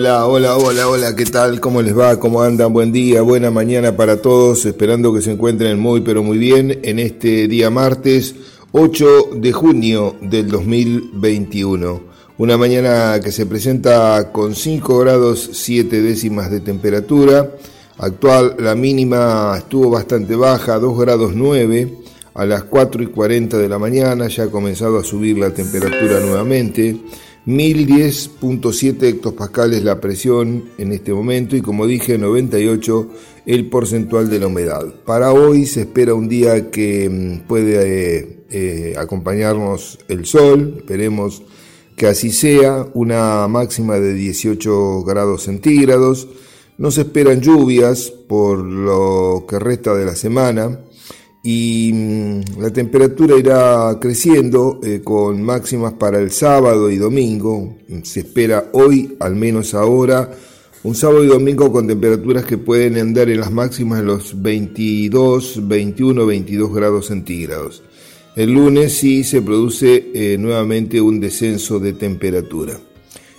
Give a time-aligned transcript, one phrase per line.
[0.00, 1.60] Hola, hola, hola, hola, ¿qué tal?
[1.60, 2.18] ¿Cómo les va?
[2.18, 2.72] ¿Cómo andan?
[2.72, 6.98] Buen día, buena mañana para todos, esperando que se encuentren muy, pero muy bien en
[6.98, 8.34] este día martes
[8.72, 12.00] 8 de junio del 2021.
[12.38, 17.50] Una mañana que se presenta con 5 grados 7 décimas de temperatura.
[17.98, 21.98] Actual, la mínima estuvo bastante baja, 2 grados 9.
[22.32, 26.20] A las 4 y 40 de la mañana ya ha comenzado a subir la temperatura
[26.20, 26.96] nuevamente.
[27.46, 33.08] 1010.7 hectopascales la presión en este momento y como dije 98
[33.46, 34.86] el porcentual de la humedad.
[35.06, 41.42] Para hoy se espera un día que mm, puede eh, eh, acompañarnos el sol, esperemos
[41.96, 46.28] que así sea, una máxima de 18 grados centígrados.
[46.78, 50.78] No se esperan lluvias por lo que resta de la semana
[51.42, 57.76] y mm, la temperatura irá creciendo eh, con máximas para el sábado y domingo.
[58.02, 60.30] Se espera hoy, al menos ahora,
[60.82, 65.68] un sábado y domingo con temperaturas que pueden andar en las máximas de los 22,
[65.68, 67.82] 21, 22 grados centígrados.
[68.36, 72.78] El lunes sí se produce eh, nuevamente un descenso de temperatura.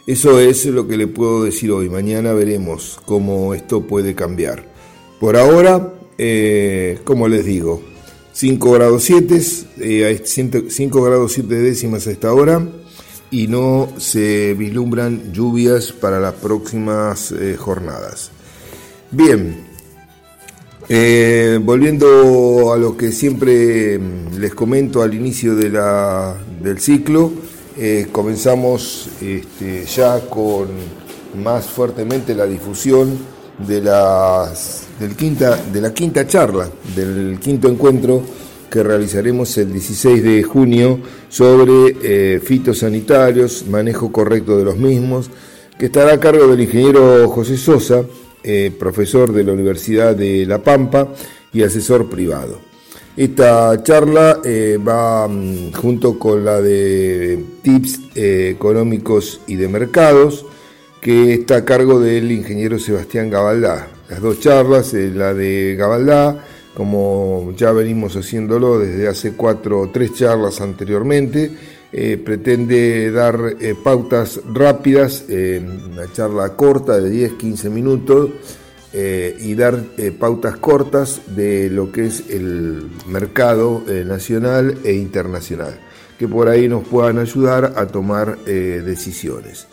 [0.05, 1.89] Eso es lo que le puedo decir hoy.
[1.89, 4.65] Mañana veremos cómo esto puede cambiar.
[5.19, 7.81] Por ahora, eh, como les digo,
[8.33, 9.41] 5 grados 7,
[10.69, 12.65] 5 grados 7 décimas a esta hora
[13.29, 18.31] y no se vislumbran lluvias para las próximas eh, jornadas.
[19.09, 19.55] Bien,
[20.89, 27.31] eh, volviendo a lo que siempre mm, les comento al inicio de la, del ciclo,
[27.77, 30.67] eh, comenzamos este, ya con
[31.41, 33.17] más fuertemente la difusión
[33.57, 38.23] de, las, del quinta, de la quinta charla, del quinto encuentro
[38.71, 45.29] que realizaremos el 16 de junio sobre eh, fitosanitarios, manejo correcto de los mismos,
[45.77, 48.03] que estará a cargo del ingeniero José Sosa,
[48.43, 51.09] eh, profesor de la Universidad de La Pampa
[51.51, 52.59] y asesor privado.
[53.17, 60.45] Esta charla eh, va mm, junto con la de tips económicos y de mercados,
[61.01, 63.87] que está a cargo del ingeniero Sebastián Gabaldá.
[64.07, 66.45] Las dos charlas, la de Gabaldá,
[66.75, 71.51] como ya venimos haciéndolo desde hace cuatro o tres charlas anteriormente.
[71.93, 78.29] Eh, pretende dar eh, pautas rápidas, una charla corta de 10-15 minutos
[78.93, 79.77] eh, y dar
[80.17, 85.77] pautas cortas de lo que es el mercado nacional e internacional,
[86.17, 89.67] que por ahí nos puedan ayudar a tomar decisiones.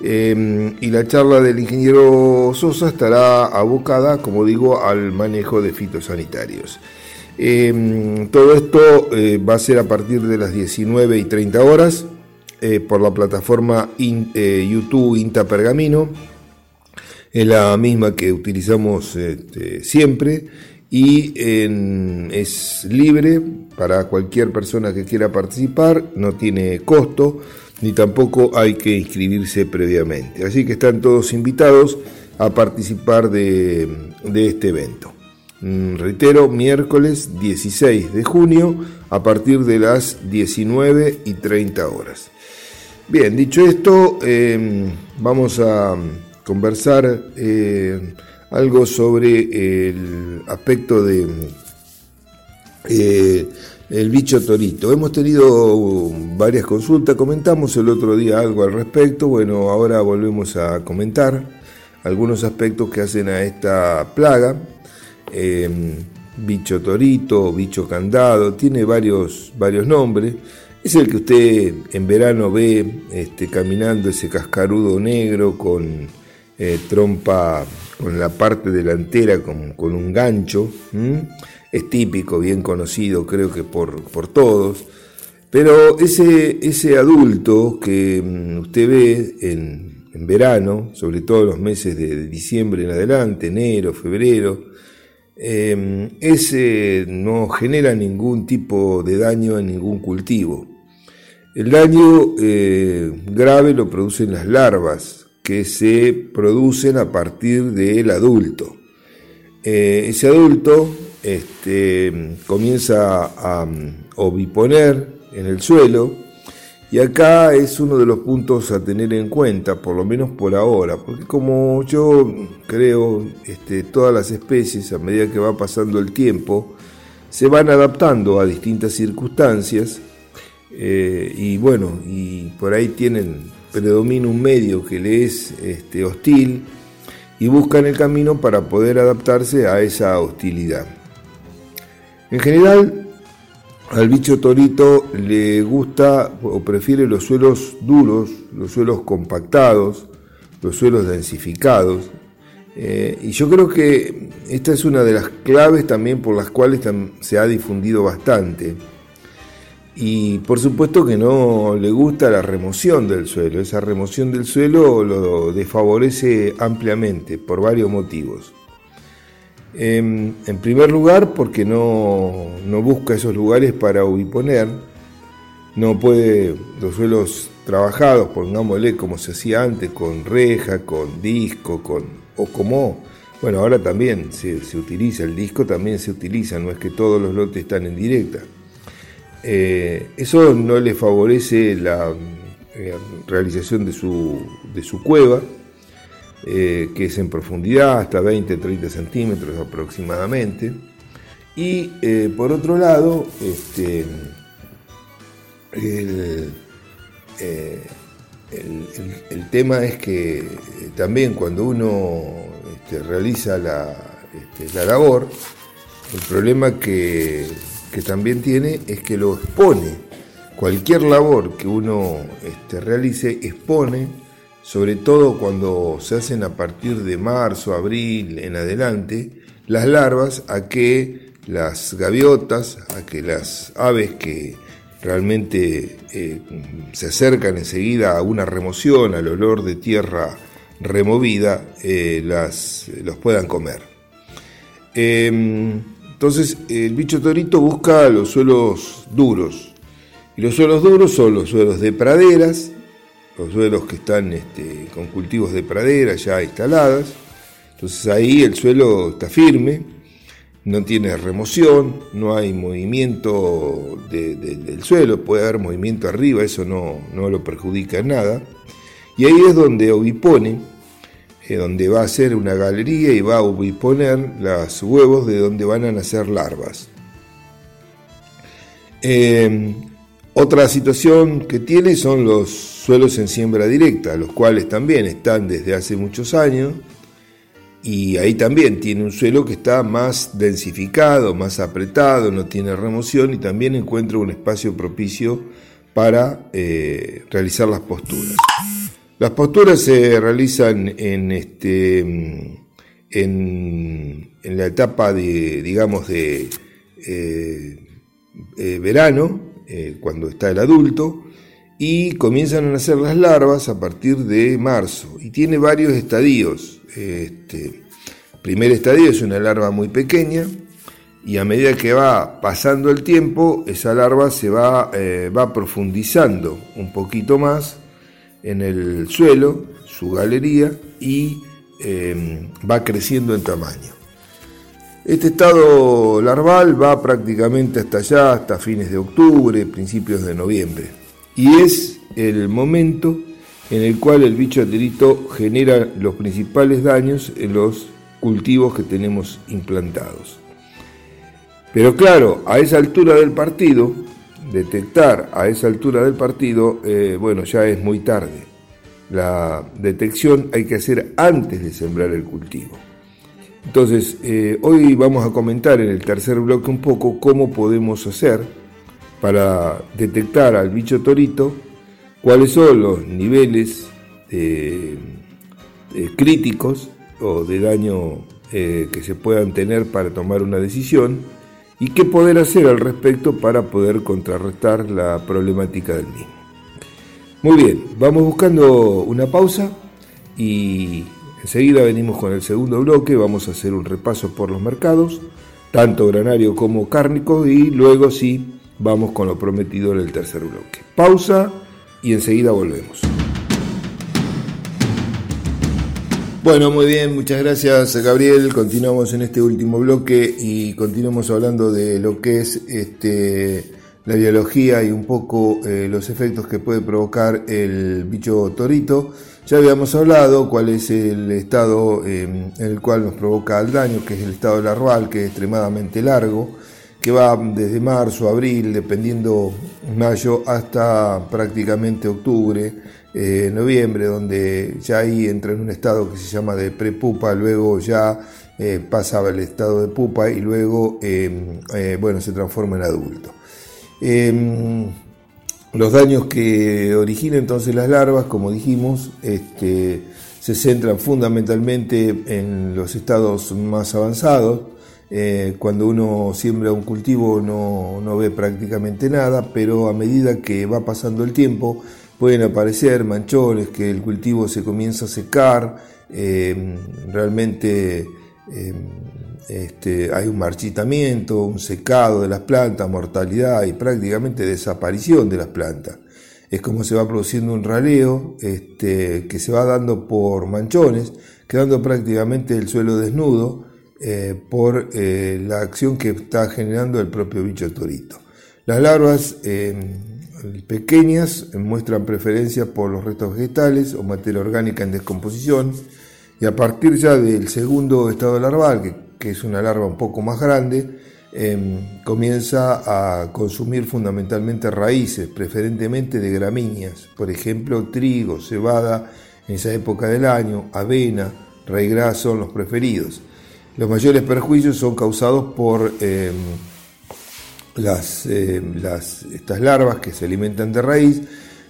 [0.00, 6.78] Em, y la charla del ingeniero Sosa estará abocada, como digo, al manejo de fitosanitarios.
[7.36, 12.04] Em, todo esto eh, va a ser a partir de las 19 y 30 horas
[12.60, 16.08] eh, por la plataforma eh, YouTube Inta Pergamino.
[17.32, 20.46] Es la misma que utilizamos este, siempre
[20.90, 23.42] y es libre
[23.76, 27.42] para cualquier persona que quiera participar, no tiene costo
[27.80, 30.44] ni tampoco hay que inscribirse previamente.
[30.44, 31.98] Así que están todos invitados
[32.38, 33.88] a participar de,
[34.34, 35.12] este evento.
[35.60, 38.76] Mm, reitero, miércoles 16 de junio
[39.10, 42.30] a partir de las 19 y 30 horas.
[43.08, 45.96] Bien, dicho esto, em, vamos a
[46.44, 48.14] conversar eh,
[48.50, 51.26] algo sobre el aspecto de
[52.88, 53.46] eh,
[53.90, 54.92] el bicho torito.
[54.92, 60.84] Hemos tenido varias consultas, comentamos el otro día algo al respecto, bueno, ahora volvemos a
[60.84, 61.42] comentar
[62.04, 64.56] algunos aspectos que hacen a esta plaga.
[65.32, 65.94] Em,
[66.36, 70.34] bicho torito, bicho candado, tiene varios, varios nombres.
[70.82, 76.06] Es el que usted en verano ve este, caminando ese cascarudo negro con
[76.58, 77.64] eh, trompa,
[78.00, 80.70] con la parte delantera, con, con un gancho
[81.72, 84.84] es típico, bien conocido creo que por, por todos,
[85.50, 91.96] pero ese, ese adulto que mm, usted ve en, en verano, sobre todo los meses
[91.96, 94.64] de diciembre en adelante, enero, febrero,
[95.36, 100.66] em, ese no genera ningún tipo de daño en ningún cultivo.
[101.54, 108.76] El daño eh, grave lo producen las larvas que se producen a partir del adulto.
[109.64, 110.88] Eh, ese adulto
[111.34, 113.66] este, comienza a,
[114.16, 116.12] oviponer en el suelo
[116.90, 120.54] y acá es uno de los puntos a tener en cuenta, por lo menos por
[120.54, 122.32] ahora, porque como yo
[122.66, 126.74] creo, este, todas las especies a medida que va pasando el tiempo
[127.28, 130.00] se van adaptando a distintas circunstancias
[130.72, 136.64] eh, y bueno, y por ahí tienen predomina un medio que le es este, hostil
[137.38, 140.97] y buscan el camino para poder adaptarse a esa hostilidad.
[142.30, 143.08] En general,
[143.90, 150.06] al bicho torito le gusta o prefiere los suelos duros, los suelos compactados,
[150.60, 152.10] los suelos densificados.
[152.76, 156.80] Eh, y yo creo que esta es una de las claves también por las cuales
[157.20, 158.76] se ha difundido bastante.
[159.96, 163.58] Y por supuesto que no le gusta la remoción del suelo.
[163.58, 168.52] Esa remoción del suelo lo desfavorece ampliamente por varios motivos.
[169.74, 174.68] En primer lugar, porque no, no, busca esos lugares para ubiponer.
[175.76, 182.04] No puede los suelos trabajados, pongámosle como se hacía antes, con reja, con disco, con,
[182.36, 183.04] o como,
[183.42, 187.20] bueno, ahora también se, se utiliza, el disco también se utiliza, no es que todos
[187.20, 188.40] los lotes están en directa
[189.42, 192.12] eh, eso no le favorece la
[192.74, 192.94] eh,
[193.26, 194.40] realización de su,
[194.74, 195.40] de su cueva,
[196.48, 200.72] eh, que es en profundidad hasta 20-30 centímetros aproximadamente.
[201.54, 201.88] Y
[202.36, 204.04] por otro lado, este,
[205.72, 206.52] el,
[209.50, 210.46] tema es que
[210.96, 212.22] también cuando uno
[212.72, 213.90] este, realiza la,
[214.32, 215.28] este, la labor,
[216.14, 217.48] el problema que
[217.90, 220.08] que también tiene es que lo expone.
[220.56, 224.08] Cualquier labor que uno este, realice expone,
[224.70, 229.30] sobre todo cuando se hacen a partir de marzo, abril en adelante,
[229.66, 234.56] las larvas a que las gaviotas, a que las aves que
[235.00, 236.42] realmente eh,
[236.92, 240.36] se acercan enseguida a una remoción, al olor de tierra
[240.80, 243.80] removida, eh, las, los puedan comer.
[244.94, 245.80] Em,
[246.12, 249.72] entonces el bicho torito busca los suelos duros.
[250.36, 252.72] Y los suelos duros son los suelos de praderas,
[253.38, 257.14] los suelos que están este, con cultivos de pradera ya instaladas.
[257.74, 259.82] Entonces ahí el suelo está firme,
[260.64, 267.30] no tiene remoción, no hay movimiento del suelo, puede haber movimiento arriba, eso no, no
[267.30, 268.42] lo perjudica en nada.
[269.16, 270.58] Y ahí es donde ovipone
[271.48, 273.42] eh, donde va a ser una galería y va a
[273.80, 276.88] poner los huevos de donde van a nacer larvas.
[279.00, 279.74] Em,
[280.40, 285.74] otra situación que tiene son los suelos en siembra directa, los cuales también están desde
[285.74, 286.74] hace muchos años
[287.82, 293.34] y ahí también tiene un suelo que está más densificado, más apretado, no tiene remoción
[293.34, 295.42] y también encuentra un espacio propicio
[295.92, 298.36] para eh, realizar las posturas.
[299.18, 301.98] Las posturas se realizan en, este,
[303.10, 306.48] en, la etapa de, digamos, de
[307.04, 307.88] eh,
[308.56, 311.24] eh, verano, eh, cuando está el adulto,
[311.78, 315.16] y comienzan a nacer las larvas a partir de marzo.
[315.20, 316.80] Y tiene varios estadios.
[316.96, 317.82] Este,
[318.42, 320.46] primer estadio es una larva muy pequeña,
[321.24, 324.90] y a medida que va pasando el tiempo, esa larva se va,
[325.36, 327.76] va profundizando un poquito más
[328.42, 331.42] en el suelo, su galería, y
[331.80, 333.97] em, va creciendo en tamaño.
[335.08, 340.84] Este estado larval va prácticamente hasta allá, hasta fines de octubre, principios de noviembre.
[341.34, 343.18] Y es el momento
[343.70, 347.86] en el cual el bicho aterito genera los principales daños en los
[348.20, 350.38] cultivos que tenemos implantados.
[351.72, 353.90] Pero claro, a esa altura del partido,
[354.52, 358.44] detectar a esa altura del partido, eh, bueno, ya es muy tarde.
[359.08, 362.87] La detección hay que hacer antes de sembrar el cultivo.
[363.64, 368.40] Entonces, eh, hoy vamos a comentar en el tercer bloque un poco cómo podemos hacer
[369.20, 371.52] para detectar al bicho torito,
[372.22, 373.86] cuáles son los niveles
[376.16, 378.18] críticos o de daño
[378.52, 381.18] eh, que se puedan tener para tomar una decisión
[381.78, 386.38] y qué poder hacer al respecto para poder contrarrestar la problemática del mismo.
[387.42, 389.70] Muy bien, vamos buscando una pausa
[390.36, 391.04] y
[391.42, 395.20] enseguida venimos con el segundo bloque, vamos a hacer un repaso por los mercados,
[395.70, 400.80] tanto granario como cárnico, y luego sí vamos con lo prometido en el tercer bloque.
[400.94, 401.52] Pausa
[402.02, 403.02] y enseguida volvemos.
[406.44, 408.54] Bueno, muy bien, muchas gracias Gabriel.
[408.54, 413.72] Continuamos en este último bloque y continuamos hablando de lo que es este,
[414.06, 419.12] la biología y un poco eh, los efectos que puede provocar el bicho torito.
[419.48, 424.04] Ya habíamos hablado cuál es el estado em, en el cual nos provoca el daño,
[424.04, 426.58] que es el estado larval, que es extremadamente largo,
[427.00, 429.54] que va desde marzo, abril, dependiendo
[429.96, 432.74] mayo, hasta prácticamente octubre
[433.14, 437.78] eh, noviembre, donde ya ahí entra en un estado que se llama de prepupa, luego
[437.78, 438.20] ya
[438.58, 443.32] eh, pasaba el estado de pupa y luego em, eh, bueno, se transforma en adulto.
[445.72, 450.02] Los daños que originan entonces las larvas, como dijimos, este,
[450.40, 454.60] se centran fundamentalmente en los estados más avanzados.
[455.10, 460.64] Eh, cuando uno siembra un cultivo no, no, ve prácticamente nada, pero a medida que
[460.64, 461.82] va pasando el tiempo
[462.18, 465.76] pueden aparecer manchones, que el cultivo se comienza a secar,
[466.10, 466.76] em,
[467.12, 468.06] realmente
[468.50, 469.17] em,
[469.48, 475.48] este, hay un marchitamiento, un secado de las plantas, mortalidad y prácticamente desaparición de las
[475.48, 475.98] plantas.
[476.50, 481.12] Es como se va produciendo un raleo este, que se va dando por manchones,
[481.46, 483.66] quedando prácticamente el suelo desnudo
[484.00, 488.18] eh, por eh, la acción que está generando el propio bicho torito.
[488.64, 490.18] Las larvas em,
[490.66, 495.72] pequeñas muestran preferencia por los restos vegetales o materia orgánica en descomposición
[496.40, 500.40] y a partir ya del segundo estado larval, que, es una larva un poco más
[500.40, 500.98] grande,
[501.32, 509.10] em, comienza a consumir fundamentalmente raíces, preferentemente de gramíneas, por ejemplo trigo, cebada
[509.46, 511.32] en esa época del año, avena,
[511.66, 513.20] raigras son los preferidos.
[513.76, 516.34] Los mayores perjuicios son causados por em,
[517.76, 521.22] eh, las, estas larvas que se alimentan de raíz,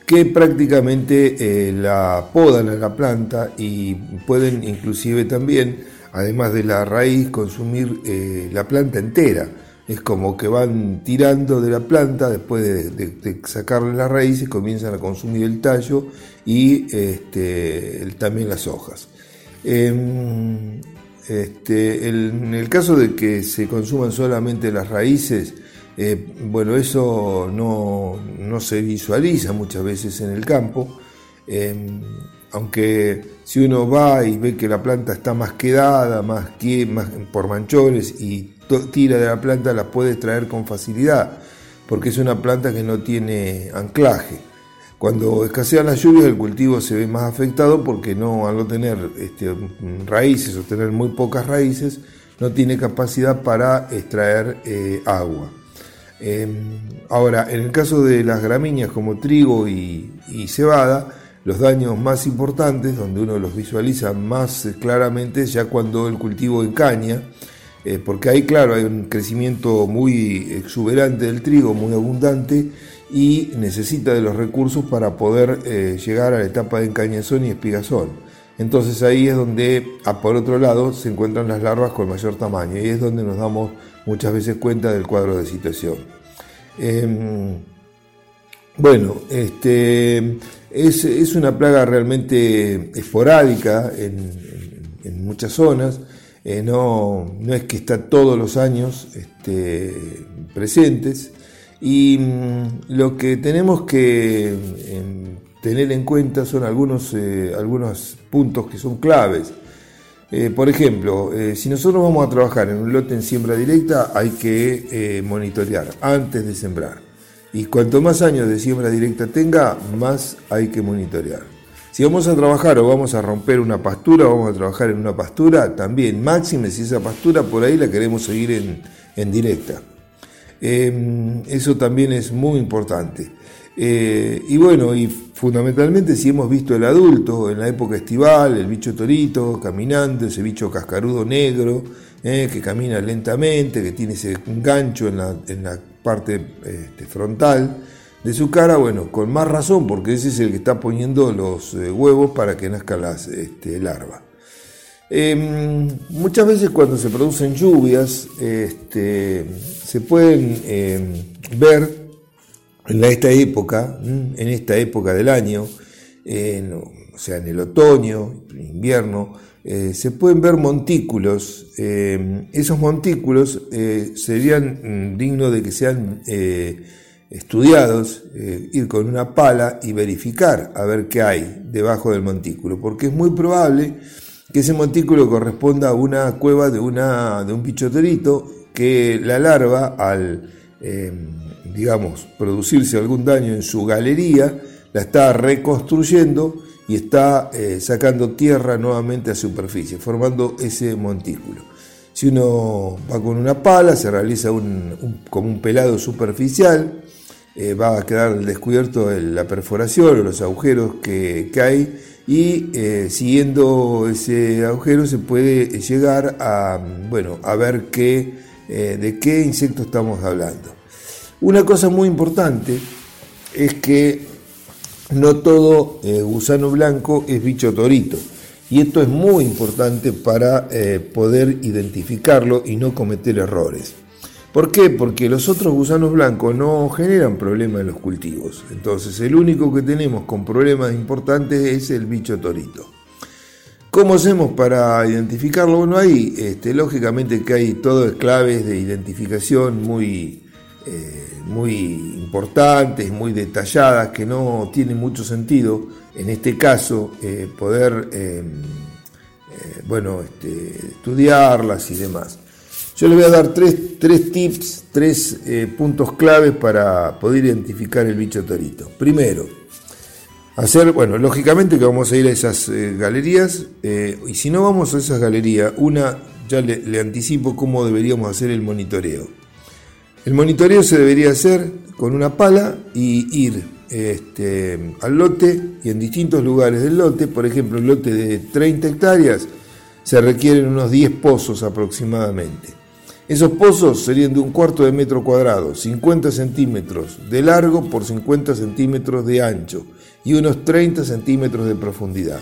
[0.06, 3.94] que prácticamente eh, la podan a la planta y
[4.26, 9.48] pueden inclusive también, además de la raíz, consumir eh, la planta entera.
[9.86, 14.94] Es como que van tirando de la planta después de, sacarle la raíz y comienzan
[14.94, 16.06] a consumir el tallo
[16.44, 19.08] y este, también las hojas.
[19.64, 20.80] Em,
[21.26, 25.54] este, en el caso de que se consuman solamente las raíces,
[25.96, 30.98] eh, bueno, eso no, se visualiza muchas veces en el campo,
[31.46, 32.00] em,
[32.52, 36.50] aunque si uno va y ve que la planta está más quedada, más,
[37.32, 38.42] por manchones y
[38.92, 41.38] tira de la planta, la puede extraer con facilidad,
[41.88, 44.38] porque es una planta que no tiene anclaje.
[44.98, 48.98] Cuando escasean las lluvias el cultivo se ve más afectado porque no, al no tener
[49.18, 49.56] este,
[50.04, 52.00] raíces o tener muy pocas raíces,
[52.40, 55.50] no tiene capacidad para extraer eh, agua.
[56.20, 60.10] Em, ahora, en el caso de las gramíneas como trigo y,
[60.48, 61.08] cebada,
[61.48, 67.22] los daños más importantes, donde uno los visualiza más claramente, ya cuando el cultivo encaña,
[67.86, 72.70] eh, porque ahí, claro, hay un crecimiento muy exuberante del trigo, muy abundante,
[73.10, 77.48] y necesita de los recursos para poder eh, llegar a la etapa de encañazón y
[77.48, 78.10] espigazón.
[78.58, 82.76] Entonces ahí es donde, a por otro lado, se encuentran las larvas con mayor tamaño
[82.76, 83.70] y es donde nos damos
[84.04, 85.96] muchas veces cuenta del cuadro de situación.
[86.78, 87.56] Em,
[88.76, 90.38] bueno, este,
[90.70, 94.58] es, una plaga realmente esporádica en,
[95.24, 96.00] muchas zonas,
[96.44, 101.32] eh, no, no, es que está todos los años este, presentes
[101.80, 108.66] y mm, lo que tenemos que em, tener en cuenta son algunos, eh, algunos puntos
[108.68, 109.52] que son claves.
[110.30, 114.30] Eh, por ejemplo, si nosotros vamos a trabajar en un lote en siembra directa, hay
[114.30, 117.07] que monitorear antes de sembrar.
[117.52, 121.42] Y cuanto más años de siembra directa tenga, más hay que monitorear.
[121.90, 125.16] Si vamos a trabajar o vamos a romper una pastura vamos a trabajar en una
[125.16, 128.82] pastura, también máxime si esa pastura por ahí la queremos seguir en,
[129.16, 129.80] en directa.
[130.60, 133.32] eso también es muy importante.
[133.76, 138.66] Eh, y bueno, y fundamentalmente si hemos visto el adulto en la época estival, el
[138.66, 141.82] bicho torito, caminando, ese bicho cascarudo negro,
[142.22, 145.16] eh, que camina lentamente, que tiene ese gancho en
[145.62, 145.78] la
[146.08, 147.84] parte este, frontal
[148.24, 151.74] de su cara, bueno, con más razón, porque ese es el que está poniendo los
[151.74, 154.22] eh, huevos para que nazcan las este, larvas.
[155.10, 159.44] Em, muchas veces cuando se producen lluvias, este,
[159.84, 161.12] se pueden em,
[161.58, 162.08] ver
[162.86, 169.34] en esta época, en esta época del año, o sea, en el otoño, invierno,
[169.64, 171.66] eh, se pueden ver montículos.
[171.78, 174.80] Eh, esos montículos eh, serían
[175.14, 176.22] mm, dignos de que sean
[177.30, 178.24] estudiados,
[178.72, 183.12] ir con una pala y verificar a ver qué hay debajo del montículo, porque es
[183.12, 183.96] muy probable
[184.50, 189.88] que ese montículo corresponda a una cueva de, una, de un pichoterito que la larva
[189.98, 190.54] al
[191.74, 194.60] digamos, producirse algún daño en su galería,
[194.92, 196.54] la está reconstruyendo
[196.88, 201.62] y está eh, sacando tierra nuevamente a superficie, formando ese montículo.
[202.14, 207.04] Si uno va con una pala, se realiza un, como un pelado superficial,
[207.54, 214.08] eh, va a quedar descubierto la perforación o los agujeros que, hay y eh, siguiendo
[214.10, 216.80] ese agujero se puede llegar a,
[217.10, 220.74] bueno, a ver qué, de qué insecto estamos hablando.
[221.40, 222.78] Una cosa muy importante
[223.54, 224.37] es que
[225.12, 228.16] no todo gusano blanco es bicho torito.
[228.70, 230.68] Y esto es muy importante para
[231.14, 233.94] poder identificarlo y no cometer errores.
[234.52, 234.90] ¿Por qué?
[234.90, 238.64] Porque los otros gusanos blancos no generan problemas en los cultivos.
[238.70, 242.90] Entonces el único que tenemos con problemas importantes es el bicho torito.
[243.90, 245.78] ¿Cómo hacemos para identificarlo?
[245.78, 250.44] Bueno, ahí este, lógicamente que hay todas claves de identificación muy,
[250.86, 258.08] eh, muy importantes, muy detalladas, que no tienen mucho sentido en este caso eh, poder
[258.12, 258.42] eh,
[259.86, 262.38] bueno, este, estudiarlas y demás.
[262.96, 263.98] Yo le voy a dar tres,
[264.32, 268.90] tips, tres eh, puntos claves para poder identificar el bicho torito.
[268.98, 269.46] Primero,
[270.56, 274.98] hacer, bueno, lógicamente que vamos a ir a esas galerías, y si no vamos a
[274.98, 279.37] esas galerías, una, ya le, anticipo cómo deberíamos hacer el monitoreo.
[280.24, 285.98] El monitoreo se debería hacer con una pala y ir este, al lote y en
[285.98, 289.48] distintos lugares del lote, por ejemplo, el lote de 30 hectáreas,
[290.02, 292.68] se requieren unos 10 pozos aproximadamente.
[293.28, 298.54] Esos pozos serían de un cuarto de metro cuadrado, 50 centímetros de largo por 50
[298.54, 299.84] centímetros de ancho
[300.24, 302.40] y unos 30 centímetros de profundidad.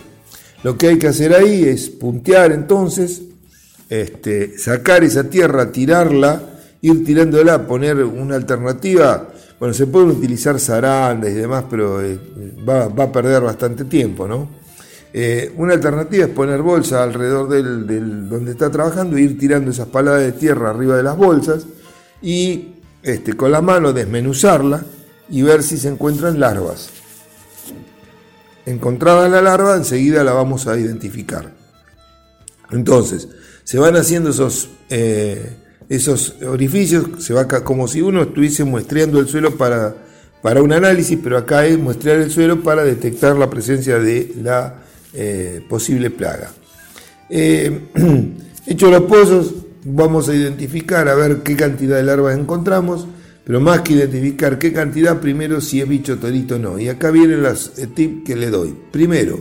[0.62, 3.22] Lo que hay que hacer ahí es puntear entonces,
[3.88, 6.55] este, sacar esa tierra, tirarla,
[6.90, 9.28] ir tirándola, poner una alternativa.
[9.58, 12.18] Bueno, se pueden utilizar zarandas y demás, pero eh,
[12.68, 14.48] va, a perder bastante tiempo, ¿no?
[15.12, 19.88] Eh, una alternativa es poner bolsa alrededor del, donde está trabajando e ir tirando esas
[19.88, 21.66] paladas de tierra arriba de las bolsas
[22.20, 24.84] y este, con la mano desmenuzarla
[25.30, 26.90] y ver si se encuentran larvas.
[28.66, 31.50] Encontrada la larva, enseguida la vamos a identificar.
[32.70, 33.28] Entonces,
[33.64, 35.56] se van haciendo esos, eh,
[35.88, 39.94] esos orificios, se va como si uno estuviese muestreando el suelo para,
[40.42, 44.82] para un análisis, pero acá es muestrear el suelo para detectar la presencia de la
[45.14, 46.50] eh, posible plaga.
[47.28, 47.88] Eh,
[48.66, 53.06] hecho los pozos, vamos a identificar a ver qué cantidad de larvas encontramos,
[53.44, 56.78] pero más que identificar qué cantidad, primero si es bicho torito o no.
[56.78, 58.74] Y acá vienen las eh, tips que le doy.
[58.90, 59.40] Primero,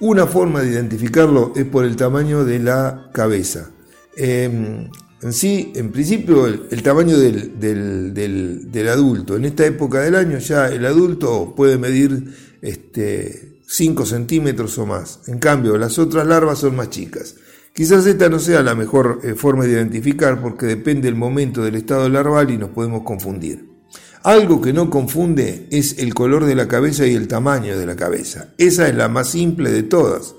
[0.00, 3.70] una forma de identificarlo es por el tamaño de la cabeza.
[4.16, 4.88] Em,
[5.20, 9.36] en sí, en principio, el, tamaño del, adulto.
[9.36, 15.20] En esta época del año ya el adulto puede medir este, 5 centímetros o más.
[15.26, 17.34] En cambio, las otras larvas son más chicas.
[17.74, 21.74] Quizás esta no sea la mejor eh, forma de identificar porque depende del momento del
[21.74, 23.68] estado larval y nos podemos confundir.
[24.22, 27.96] Algo que no confunde es el color de la cabeza y el tamaño de la
[27.96, 28.48] cabeza.
[28.58, 30.34] Esa es la más simple de todas.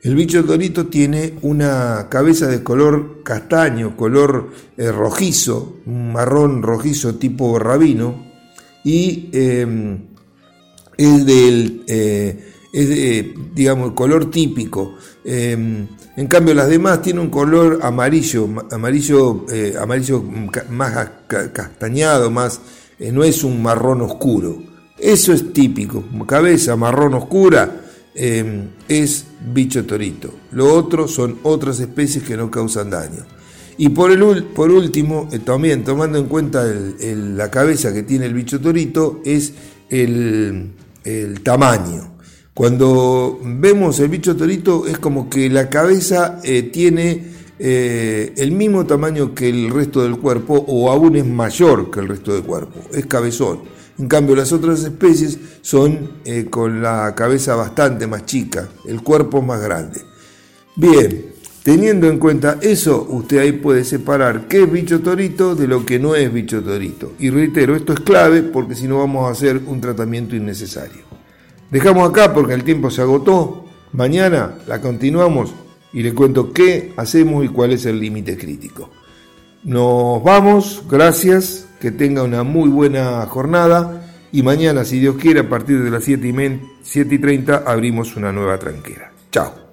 [0.00, 7.58] El bicho dorito tiene una cabeza de color castaño, color eh, rojizo, marrón rojizo tipo
[7.58, 8.26] rabino,
[8.84, 9.98] y em,
[10.96, 14.94] es del, eh, de, digamos, color típico.
[15.24, 20.22] Em, en cambio, las demás tienen un color amarillo, amarillo, eh, amarillo
[20.70, 22.60] más castañado, más,
[23.00, 24.62] no es un marrón oscuro.
[24.96, 26.04] Eso es típico.
[26.24, 27.82] Cabeza marrón oscura
[28.14, 30.32] em, es bicho torito.
[30.52, 33.24] Lo otro son otras especies que no causan daño.
[33.76, 38.34] Y por, el, por último, eh, también tomando en cuenta la cabeza que tiene el
[38.34, 39.52] bicho torito, es
[39.88, 40.72] el,
[41.42, 42.16] tamaño.
[42.52, 47.24] Cuando vemos el bicho torito es como que la cabeza eh, tiene
[47.58, 52.08] eh, el mismo tamaño que el resto del cuerpo o aún es mayor que el
[52.08, 53.77] resto del cuerpo, es cabezón.
[53.98, 59.42] En cambio las otras especies son eh, con la cabeza bastante más chica, el cuerpo
[59.42, 60.00] más grande.
[60.76, 61.26] Bien,
[61.64, 65.98] teniendo en cuenta eso, usted ahí puede separar qué es bicho torito de lo que
[65.98, 67.14] no es bicho torito.
[67.18, 71.02] Y reitero, esto es clave porque si no vamos a hacer un tratamiento innecesario.
[71.70, 73.64] Dejamos acá porque el tiempo se agotó.
[73.92, 75.52] Mañana la continuamos
[75.92, 78.90] y le cuento qué hacemos y cuál es el límite crítico.
[79.64, 85.48] Nos vamos, gracias, que tenga una muy buena jornada y mañana, si Dios quiere, a
[85.48, 89.10] partir de las 7 y, 7 y 30 abrimos una nueva tranquera.
[89.30, 89.67] Chao.